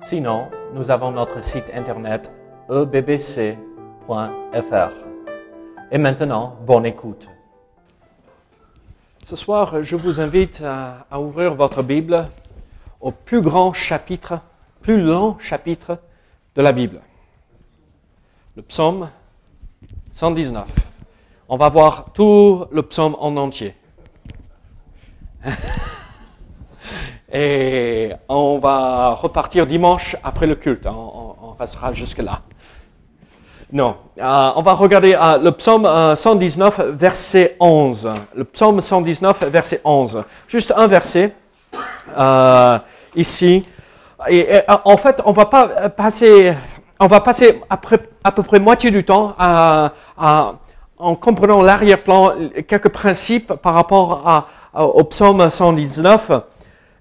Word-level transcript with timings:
Sinon, 0.00 0.48
nous 0.74 0.90
avons 0.90 1.10
notre 1.10 1.42
site 1.42 1.70
internet 1.74 2.30
ebbc.fr. 2.70 3.56
Et 5.90 5.98
maintenant, 5.98 6.56
bonne 6.64 6.86
écoute. 6.86 7.28
Ce 9.24 9.36
soir, 9.36 9.82
je 9.82 9.96
vous 9.96 10.20
invite 10.20 10.62
à, 10.62 11.06
à 11.10 11.20
ouvrir 11.20 11.54
votre 11.54 11.82
Bible 11.82 12.28
au 13.00 13.10
plus 13.10 13.42
grand 13.42 13.72
chapitre, 13.72 14.40
plus 14.82 15.02
long 15.02 15.38
chapitre 15.38 15.98
de 16.54 16.62
la 16.62 16.72
Bible. 16.72 17.00
Le 18.56 18.62
psaume 18.62 19.10
119. 20.12 20.66
On 21.48 21.56
va 21.56 21.68
voir 21.68 22.12
tout 22.12 22.66
le 22.70 22.82
psaume 22.82 23.16
en 23.18 23.36
entier. 23.36 23.74
Et 27.32 28.10
on 28.28 28.58
va 28.58 29.10
repartir 29.10 29.66
dimanche 29.66 30.16
après 30.24 30.46
le 30.46 30.54
culte. 30.54 30.86
On, 30.86 30.90
on- 30.90 31.34
on 31.50 31.52
restera 31.58 31.92
jusque-là. 31.92 32.40
Non, 33.70 33.96
euh, 34.18 34.50
on 34.56 34.62
va 34.62 34.72
regarder 34.72 35.12
euh, 35.14 35.36
le 35.38 35.52
psaume 35.52 35.84
euh, 35.84 36.16
119, 36.16 36.80
verset 36.92 37.56
11. 37.60 38.08
Le 38.34 38.44
psaume 38.44 38.80
119, 38.80 39.42
verset 39.50 39.82
11. 39.84 40.22
Juste 40.46 40.72
un 40.74 40.86
verset 40.86 41.34
euh, 42.16 42.78
ici. 43.14 43.62
Et, 44.28 44.46
euh, 44.54 44.60
en 44.86 44.96
fait, 44.96 45.20
on 45.26 45.32
va 45.32 45.44
pas 45.44 45.68
euh, 45.68 45.88
passer, 45.90 46.54
on 46.98 47.08
va 47.08 47.20
passer 47.20 47.60
à 47.68 48.32
peu 48.32 48.42
près 48.42 48.58
moitié 48.58 48.90
du 48.90 49.04
temps 49.04 49.34
à, 49.38 49.92
à- 50.16 50.54
en 50.96 51.14
comprenant 51.14 51.60
l'arrière-plan, 51.62 52.32
quelques 52.66 52.88
principes 52.88 53.52
par 53.52 53.74
rapport 53.74 54.46
au 54.74 55.04
psaume 55.04 55.48
119. 55.50 56.32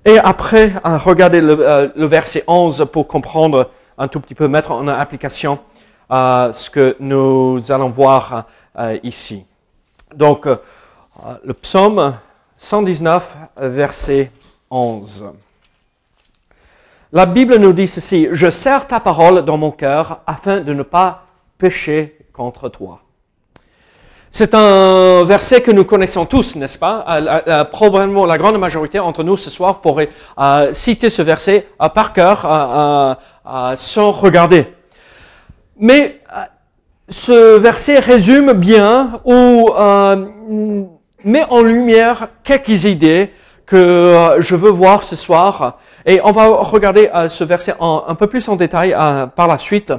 Et 0.08 0.18
après, 0.20 0.72
à 0.86 0.98
regarder 0.98 1.42
le, 1.42 1.60
euh, 1.60 1.90
le 1.94 2.06
verset 2.06 2.46
11 2.48 2.88
pour 2.94 3.10
comprendre 3.10 3.72
un 3.98 4.08
tout 4.08 4.22
petit 4.22 4.36
peu, 4.36 4.48
mettre 4.48 4.72
en 4.72 4.88
application 4.88 5.60
euh, 6.12 6.54
ce 6.54 6.70
que 6.70 6.96
nous 7.02 7.60
allons 7.70 7.90
voir 7.90 8.46
euh, 8.80 8.98
ici. 9.04 9.46
Donc, 10.16 10.48
le 11.44 11.54
psaume 11.54 12.14
119, 12.56 13.36
verset 13.58 14.32
11. 14.72 15.26
La 17.12 17.26
Bible 17.26 17.58
nous 17.58 17.74
dit 17.74 17.88
ceci, 17.88 18.30
Je 18.32 18.50
serre 18.50 18.88
ta 18.88 19.02
parole 19.02 19.44
dans 19.44 19.58
mon 19.58 19.72
cœur 19.72 20.22
afin 20.26 20.62
de 20.62 20.74
ne 20.74 20.84
pas 20.84 21.26
pécher 21.58 22.18
contre 22.32 22.70
toi. 22.70 23.02
C'est 24.40 24.54
un 24.54 25.24
verset 25.24 25.62
que 25.62 25.72
nous 25.72 25.84
connaissons 25.84 26.28
tous, 26.28 26.58
n'est-ce 26.58 26.78
pas? 26.78 27.04
Euh, 27.10 27.64
Probablement 27.64 28.28
la 28.28 28.38
grande 28.38 28.60
majorité 28.60 29.00
entre 29.00 29.24
nous 29.24 29.36
ce 29.36 29.50
soir 29.50 29.82
pourrait 29.82 30.10
euh, 30.38 30.74
citer 30.74 31.10
ce 31.10 31.24
verset 31.24 31.66
euh, 31.82 31.90
par 31.90 32.14
cœur 32.14 33.18
sans 33.78 34.12
regarder. 34.12 34.68
Mais 35.80 36.22
ce 37.10 37.58
verset 37.58 37.98
résume 37.98 38.54
bien 38.54 39.22
ou 39.26 39.72
met 41.24 41.46
en 41.50 41.62
lumière 41.64 42.28
quelques 42.44 42.84
idées 42.84 43.32
que 43.66 44.36
je 44.38 44.56
veux 44.56 44.70
voir 44.70 45.02
ce 45.02 45.16
soir. 45.16 45.80
Et 46.06 46.22
on 46.24 46.32
va 46.32 46.46
regarder 46.46 47.10
ce 47.30 47.44
verset 47.44 47.74
un 47.82 48.14
peu 48.14 48.28
plus 48.28 48.48
en 48.50 48.56
détail 48.56 48.96
par 49.36 49.48
la 49.48 49.58
suite. 49.58 49.94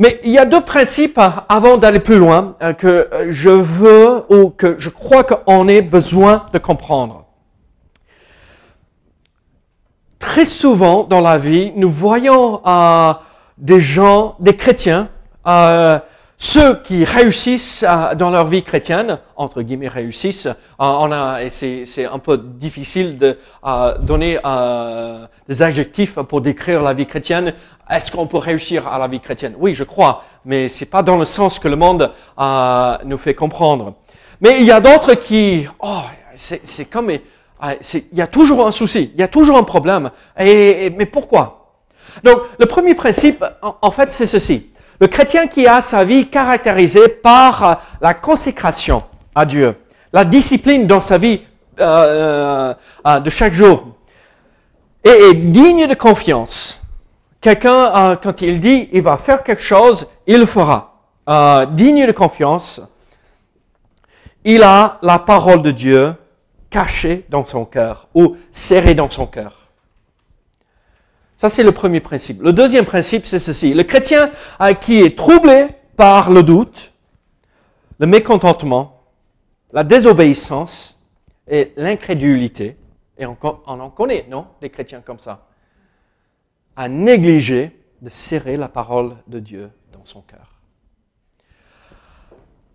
Mais 0.00 0.20
il 0.22 0.30
y 0.30 0.38
a 0.38 0.44
deux 0.44 0.60
principes 0.60 1.18
euh, 1.18 1.28
avant 1.48 1.76
d'aller 1.76 1.98
plus 1.98 2.18
loin 2.18 2.54
euh, 2.62 2.72
que 2.72 2.86
euh, 3.12 3.26
je 3.30 3.50
veux 3.50 4.32
ou 4.32 4.48
que 4.48 4.76
je 4.78 4.90
crois 4.90 5.24
qu'on 5.24 5.66
ait 5.66 5.82
besoin 5.82 6.46
de 6.52 6.58
comprendre. 6.58 7.24
Très 10.20 10.44
souvent 10.44 11.02
dans 11.02 11.20
la 11.20 11.36
vie, 11.36 11.72
nous 11.74 11.90
voyons 11.90 12.60
des 13.56 13.80
gens, 13.80 14.34
des 14.40 14.56
chrétiens, 14.56 15.08
ceux 16.40 16.76
qui 16.76 17.04
réussissent 17.04 17.84
dans 18.16 18.30
leur 18.30 18.46
vie 18.46 18.62
chrétienne, 18.62 19.18
entre 19.34 19.60
guillemets 19.62 19.88
réussissent, 19.88 20.46
euh, 20.46 20.52
on 20.78 21.10
a, 21.10 21.50
c'est, 21.50 22.06
un 22.06 22.20
peu 22.20 22.38
difficile 22.38 23.18
de 23.18 23.38
euh, 23.66 23.98
donner 23.98 24.38
euh, 24.46 25.26
des 25.48 25.62
adjectifs 25.62 26.14
pour 26.14 26.40
décrire 26.40 26.80
la 26.80 26.94
vie 26.94 27.06
chrétienne. 27.06 27.54
Est-ce 27.90 28.12
qu'on 28.12 28.28
peut 28.28 28.38
réussir 28.38 28.86
à 28.86 29.00
la 29.00 29.08
vie 29.08 29.18
chrétienne? 29.18 29.54
Oui, 29.58 29.74
je 29.74 29.82
crois, 29.82 30.22
mais 30.44 30.68
c'est 30.68 30.86
pas 30.86 31.02
dans 31.02 31.16
le 31.16 31.24
sens 31.24 31.58
que 31.58 31.66
le 31.66 31.74
monde 31.74 32.12
euh, 32.38 32.98
nous 33.04 33.18
fait 33.18 33.34
comprendre. 33.34 33.94
Mais 34.40 34.60
il 34.60 34.66
y 34.66 34.70
a 34.70 34.80
d'autres 34.80 35.14
qui, 35.14 35.66
oh, 35.80 36.02
c'est, 36.36 36.84
comme, 36.84 37.10
euh, 37.10 37.74
il 37.82 38.16
y 38.16 38.20
a 38.20 38.28
toujours 38.28 38.64
un 38.64 38.70
souci, 38.70 39.10
il 39.12 39.18
y 39.18 39.24
a 39.24 39.28
toujours 39.28 39.58
un 39.58 39.64
problème. 39.64 40.12
Et, 40.38 40.90
mais 40.96 41.06
pourquoi? 41.06 41.74
Donc, 42.22 42.42
le 42.60 42.66
premier 42.66 42.94
principe, 42.94 43.44
en 43.60 43.90
fait, 43.90 44.12
c'est 44.12 44.26
ceci. 44.26 44.70
Le 45.00 45.06
chrétien 45.06 45.46
qui 45.46 45.66
a 45.66 45.80
sa 45.80 46.04
vie 46.04 46.28
caractérisée 46.28 47.08
par 47.08 47.62
euh, 47.62 47.74
la 48.00 48.14
consécration 48.14 49.04
à 49.34 49.44
Dieu, 49.44 49.76
la 50.12 50.24
discipline 50.24 50.86
dans 50.86 51.00
sa 51.00 51.18
vie 51.18 51.42
euh, 51.78 52.74
euh, 53.06 53.20
de 53.20 53.30
chaque 53.30 53.52
jour, 53.52 53.86
et 55.04 55.10
est 55.10 55.34
digne 55.34 55.86
de 55.86 55.94
confiance. 55.94 56.82
Quelqu'un, 57.40 58.16
quand 58.16 58.42
il 58.42 58.58
dit 58.58 58.88
il 58.92 59.00
va 59.00 59.16
faire 59.16 59.44
quelque 59.44 59.62
chose, 59.62 60.08
il 60.26 60.40
le 60.40 60.46
fera. 60.46 60.96
Digne 61.70 62.04
de 62.04 62.12
confiance, 62.12 62.80
il 64.44 64.64
a 64.64 64.98
la 65.02 65.20
parole 65.20 65.62
de 65.62 65.70
Dieu 65.70 66.14
cachée 66.68 67.24
dans 67.28 67.46
son 67.46 67.64
cœur 67.64 68.08
ou 68.12 68.36
serrée 68.50 68.94
dans 68.94 69.08
son 69.08 69.26
cœur. 69.26 69.57
Ça, 71.38 71.48
c'est 71.48 71.62
le 71.62 71.70
premier 71.70 72.00
principe. 72.00 72.42
Le 72.42 72.52
deuxième 72.52 72.84
principe, 72.84 73.24
c'est 73.24 73.38
ceci. 73.38 73.72
Le 73.72 73.84
chrétien 73.84 74.32
qui 74.80 75.00
est 75.00 75.16
troublé 75.16 75.68
par 75.96 76.30
le 76.32 76.42
doute, 76.42 76.92
le 78.00 78.08
mécontentement, 78.08 79.04
la 79.72 79.84
désobéissance 79.84 81.00
et 81.46 81.72
l'incrédulité, 81.76 82.76
et 83.16 83.24
on, 83.24 83.36
on 83.40 83.80
en 83.80 83.90
connaît, 83.90 84.26
non, 84.28 84.48
des 84.60 84.68
chrétiens 84.68 85.00
comme 85.00 85.20
ça, 85.20 85.46
a 86.74 86.88
négligé 86.88 87.70
de 88.02 88.10
serrer 88.10 88.56
la 88.56 88.68
parole 88.68 89.16
de 89.28 89.38
Dieu 89.38 89.70
dans 89.92 90.04
son 90.04 90.22
cœur. 90.22 90.57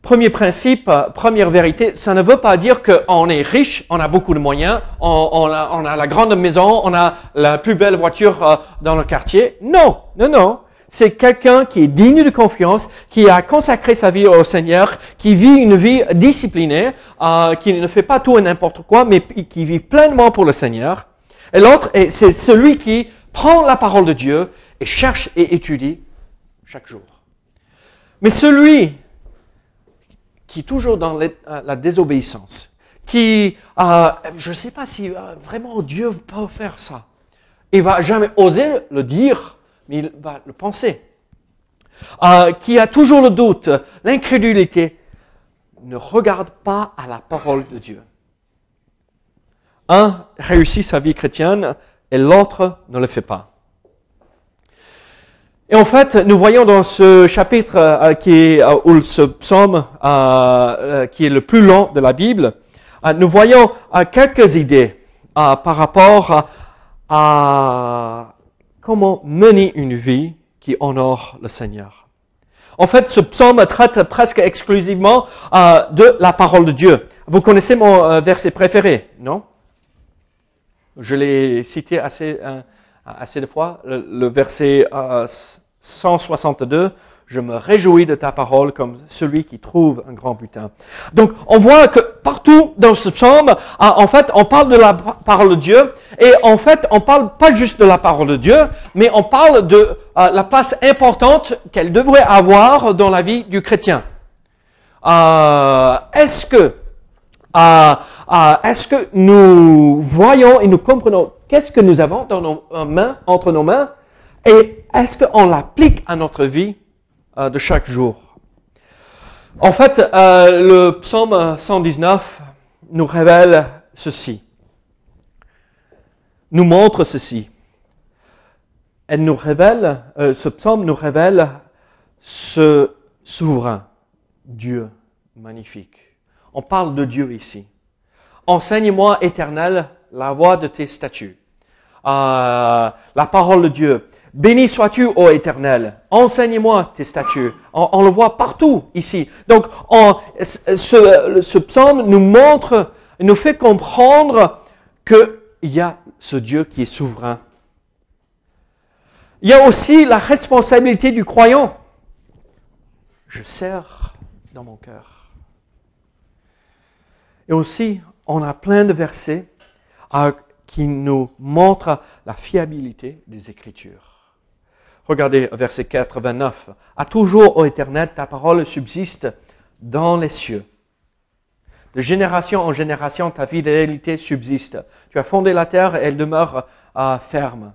Premier 0.03 0.29
principe, 0.29 0.89
euh, 0.89 1.03
première 1.03 1.49
vérité, 1.49 1.93
ça 1.95 2.13
ne 2.13 2.21
veut 2.21 2.35
pas 2.35 2.57
dire 2.57 2.81
qu'on 2.83 3.29
est 3.29 3.41
riche, 3.41 3.85
on 3.89 4.01
a 4.01 4.09
beaucoup 4.09 4.33
de 4.33 4.39
moyens, 4.39 4.81
on, 4.99 5.47
a, 5.49 5.69
on 5.71 5.85
a 5.85 5.95
la 5.95 6.07
grande 6.07 6.35
maison, 6.35 6.81
on 6.83 6.93
a 6.93 7.13
la 7.35 7.57
plus 7.57 7.73
belle 7.75 7.95
voiture 7.95 8.45
euh, 8.45 8.55
dans 8.81 8.97
le 8.97 9.05
quartier. 9.05 9.57
Non, 9.61 9.99
non, 10.17 10.27
non. 10.27 10.59
C'est 10.89 11.11
quelqu'un 11.11 11.63
qui 11.63 11.83
est 11.83 11.87
digne 11.87 12.21
de 12.23 12.29
confiance, 12.29 12.89
qui 13.09 13.29
a 13.29 13.41
consacré 13.41 13.95
sa 13.95 14.11
vie 14.11 14.27
au 14.27 14.43
Seigneur, 14.43 14.97
qui 15.17 15.35
vit 15.35 15.55
une 15.61 15.77
vie 15.77 16.03
disciplinée, 16.13 16.91
euh, 17.21 17.55
qui 17.55 17.73
ne 17.73 17.87
fait 17.87 18.03
pas 18.03 18.19
tout 18.19 18.37
et 18.37 18.41
n'importe 18.41 18.81
quoi, 18.85 19.05
mais 19.05 19.21
qui 19.21 19.63
vit 19.63 19.79
pleinement 19.79 20.31
pour 20.31 20.43
le 20.43 20.51
Seigneur. 20.51 21.07
Et 21.53 21.61
l'autre, 21.61 21.89
est- 21.93 22.09
c'est 22.09 22.33
celui 22.33 22.77
qui 22.77 23.07
prend 23.31 23.61
la 23.65 23.77
parole 23.77 24.03
de 24.03 24.13
Dieu 24.13 24.49
et 24.81 24.85
cherche 24.85 25.29
et 25.37 25.55
étudie 25.55 26.01
chaque 26.65 26.87
jour. 26.87 27.01
Mais 28.21 28.29
celui 28.29 28.93
qui 30.53 30.59
est 30.59 30.63
toujours 30.63 30.99
dans 30.99 31.17
la, 31.17 31.29
euh, 31.47 31.61
la 31.65 31.75
désobéissance, 31.75 32.71
qui, 33.07 33.57
euh, 33.79 34.11
je 34.37 34.51
ne 34.51 34.53
sais 34.55 34.69
pas 34.69 34.85
si 34.85 35.09
euh, 35.09 35.33
vraiment 35.43 35.81
Dieu 35.81 36.11
peut 36.11 36.45
faire 36.45 36.79
ça. 36.79 37.07
Il 37.71 37.81
va 37.81 38.01
jamais 38.01 38.29
oser 38.37 38.81
le 38.91 39.03
dire, 39.03 39.57
mais 39.89 39.97
il 39.97 40.11
va 40.21 40.41
le 40.45 40.53
penser. 40.53 41.01
Euh, 42.21 42.51
qui 42.51 42.77
a 42.77 42.85
toujours 42.85 43.23
le 43.23 43.31
doute, 43.31 43.71
l'incrédulité, 44.03 44.99
ne 45.81 45.95
regarde 45.95 46.51
pas 46.63 46.93
à 46.97 47.07
la 47.07 47.17
parole 47.17 47.65
de 47.71 47.79
Dieu. 47.79 48.03
Un 49.89 50.27
réussit 50.37 50.83
sa 50.83 50.99
vie 50.99 51.15
chrétienne 51.15 51.73
et 52.11 52.19
l'autre 52.19 52.77
ne 52.89 52.99
le 52.99 53.07
fait 53.07 53.21
pas. 53.21 53.52
Et 55.73 55.75
en 55.75 55.85
fait, 55.85 56.13
nous 56.27 56.37
voyons 56.37 56.65
dans 56.65 56.83
ce 56.83 57.25
chapitre 57.25 57.77
euh, 57.77 58.13
qui 58.13 58.31
est, 58.31 58.61
euh, 58.61 58.75
ou 58.85 59.01
ce 59.01 59.23
psaume 59.23 59.83
euh, 60.03 60.07
euh, 60.07 61.07
qui 61.07 61.25
est 61.25 61.29
le 61.29 61.41
plus 61.41 61.65
long 61.65 61.89
de 61.95 61.99
la 61.99 62.13
Bible, 62.13 62.53
nous 63.17 63.27
voyons 63.27 63.71
quelques 64.11 64.53
idées 64.55 64.95
par 65.33 65.75
rapport 65.75 66.47
à, 67.09 68.35
comment 68.81 69.21
mener 69.25 69.73
une 69.73 69.95
vie 69.95 70.35
qui 70.59 70.77
honore 70.79 71.39
le 71.41 71.49
Seigneur. 71.49 72.07
En 72.77 72.85
fait, 72.85 73.09
ce 73.09 73.19
psaume 73.19 73.65
traite 73.65 74.03
presque 74.03 74.39
exclusivement 74.39 75.25
de 75.51 76.15
la 76.19 76.33
parole 76.33 76.63
de 76.63 76.71
Dieu. 76.71 77.09
Vous 77.27 77.41
connaissez 77.41 77.75
mon 77.75 78.21
verset 78.21 78.51
préféré, 78.51 79.09
non? 79.19 79.43
Je 80.97 81.15
l'ai 81.15 81.63
cité 81.63 81.99
assez, 81.99 82.39
assez 83.05 83.41
de 83.41 83.47
fois, 83.47 83.81
le 83.83 84.27
verset 84.27 84.87
162 85.83 86.91
je 87.27 87.39
me 87.39 87.55
réjouis 87.55 88.05
de 88.05 88.15
ta 88.15 88.31
parole 88.31 88.71
comme 88.73 88.97
celui 89.07 89.43
qui 89.43 89.57
trouve 89.57 90.03
un 90.07 90.13
grand 90.13 90.35
butin. 90.35 90.69
Donc, 91.13 91.31
on 91.47 91.57
voit 91.57 91.87
que 91.87 91.99
partout 91.99 92.73
dans 92.77 92.93
ce 92.93 93.09
psaume, 93.09 93.55
ah, 93.79 93.95
en 93.97 94.07
fait, 94.07 94.29
on 94.35 94.45
parle 94.45 94.69
de 94.69 94.75
la 94.75 94.93
parole 94.93 95.49
de 95.49 95.55
Dieu, 95.55 95.93
et 96.19 96.31
en 96.43 96.57
fait, 96.57 96.85
on 96.91 96.99
parle 96.99 97.31
pas 97.37 97.53
juste 97.53 97.79
de 97.79 97.85
la 97.85 97.97
parole 97.97 98.27
de 98.27 98.37
Dieu, 98.37 98.67
mais 98.93 99.09
on 99.13 99.23
parle 99.23 99.65
de 99.65 99.97
ah, 100.15 100.29
la 100.31 100.43
place 100.43 100.75
importante 100.83 101.53
qu'elle 101.71 101.91
devrait 101.91 102.21
avoir 102.27 102.93
dans 102.93 103.09
la 103.09 103.21
vie 103.21 103.43
du 103.45 103.61
chrétien. 103.61 104.03
Euh, 105.05 105.97
est-ce 106.13 106.45
que, 106.45 106.75
euh, 107.57 107.95
est-ce 108.63 108.87
que 108.87 109.07
nous 109.13 110.01
voyons 110.01 110.61
et 110.61 110.67
nous 110.67 110.77
comprenons 110.77 111.31
qu'est-ce 111.47 111.71
que 111.71 111.81
nous 111.81 111.99
avons 111.99 112.25
dans 112.29 112.41
nos 112.41 112.63
mains, 112.85 113.17
entre 113.25 113.51
nos 113.51 113.63
mains, 113.63 113.89
et 114.45 114.85
est-ce 114.93 115.17
qu'on 115.17 115.47
l'applique 115.47 116.03
à 116.05 116.15
notre 116.15 116.45
vie 116.45 116.75
euh, 117.37 117.49
de 117.49 117.57
chaque 117.59 117.89
jour? 117.89 118.37
En 119.59 119.71
fait, 119.71 119.99
euh, 119.99 120.61
le 120.61 120.99
psaume 120.99 121.57
119 121.57 122.41
nous 122.91 123.05
révèle 123.05 123.67
ceci, 123.93 124.43
nous 126.51 126.63
montre 126.63 127.03
ceci. 127.03 127.49
Elle 129.07 129.23
nous 129.23 129.35
révèle, 129.35 130.03
euh, 130.17 130.33
ce 130.33 130.49
psaume 130.49 130.85
nous 130.85 130.95
révèle 130.95 131.49
ce 132.19 132.91
souverain, 133.23 133.87
Dieu 134.45 134.89
magnifique. 135.35 136.17
On 136.53 136.61
parle 136.61 136.95
de 136.95 137.05
Dieu 137.05 137.31
ici. 137.31 137.67
Enseigne-moi, 138.45 139.19
éternel, 139.21 139.87
la 140.11 140.31
voie 140.31 140.57
de 140.57 140.67
tes 140.67 140.87
statuts. 140.87 141.37
la 142.03 142.93
parole 143.31 143.63
de 143.63 143.67
Dieu. 143.69 144.09
Béni 144.33 144.67
sois-tu, 144.67 145.05
ô 145.05 145.29
Éternel. 145.29 145.99
Enseigne-moi 146.09 146.91
tes 146.95 147.03
statuts. 147.03 147.51
On, 147.71 148.03
le 148.03 148.09
voit 148.09 148.35
partout 148.35 148.85
ici. 148.95 149.29
Donc, 149.47 149.67
ce, 150.41 151.39
ce, 151.41 151.57
psaume 151.59 152.07
nous 152.07 152.19
montre, 152.19 152.93
nous 153.19 153.35
fait 153.35 153.55
comprendre 153.55 154.63
qu'il 155.05 155.39
y 155.61 155.79
a 155.79 155.97
ce 156.19 156.35
Dieu 156.35 156.63
qui 156.63 156.81
est 156.81 156.85
souverain. 156.87 157.39
Il 159.43 159.49
y 159.49 159.53
a 159.53 159.67
aussi 159.67 160.05
la 160.05 160.17
responsabilité 160.17 161.11
du 161.11 161.23
croyant. 161.25 161.77
Je 163.27 163.43
sers 163.43 164.15
dans 164.53 164.63
mon 164.63 164.77
cœur. 164.77 165.27
Et 167.47 167.53
aussi, 167.53 168.01
on 168.25 168.41
a 168.41 168.53
plein 168.53 168.85
de 168.85 168.93
versets 168.93 169.47
euh, 170.13 170.31
qui 170.65 170.87
nous 170.87 171.29
montrent 171.37 172.01
la 172.25 172.33
fiabilité 172.33 173.21
des 173.27 173.49
Écritures. 173.49 174.12
Regardez 175.07 175.49
verset 175.51 175.85
89. 175.85 176.69
À 176.95 177.05
toujours, 177.05 177.57
ô 177.57 177.65
Éternel, 177.65 178.09
ta 178.15 178.25
parole 178.25 178.65
subsiste 178.65 179.27
dans 179.81 180.17
les 180.17 180.29
cieux. 180.29 180.63
De 181.95 182.01
génération 182.01 182.61
en 182.61 182.73
génération, 182.73 183.29
ta 183.29 183.45
fidélité 183.45 184.17
subsiste. 184.17 184.79
Tu 185.11 185.19
as 185.19 185.23
fondé 185.23 185.53
la 185.53 185.65
terre 185.65 185.95
et 185.95 186.05
elle 186.05 186.17
demeure 186.17 186.67
euh, 186.95 187.19
ferme. 187.19 187.73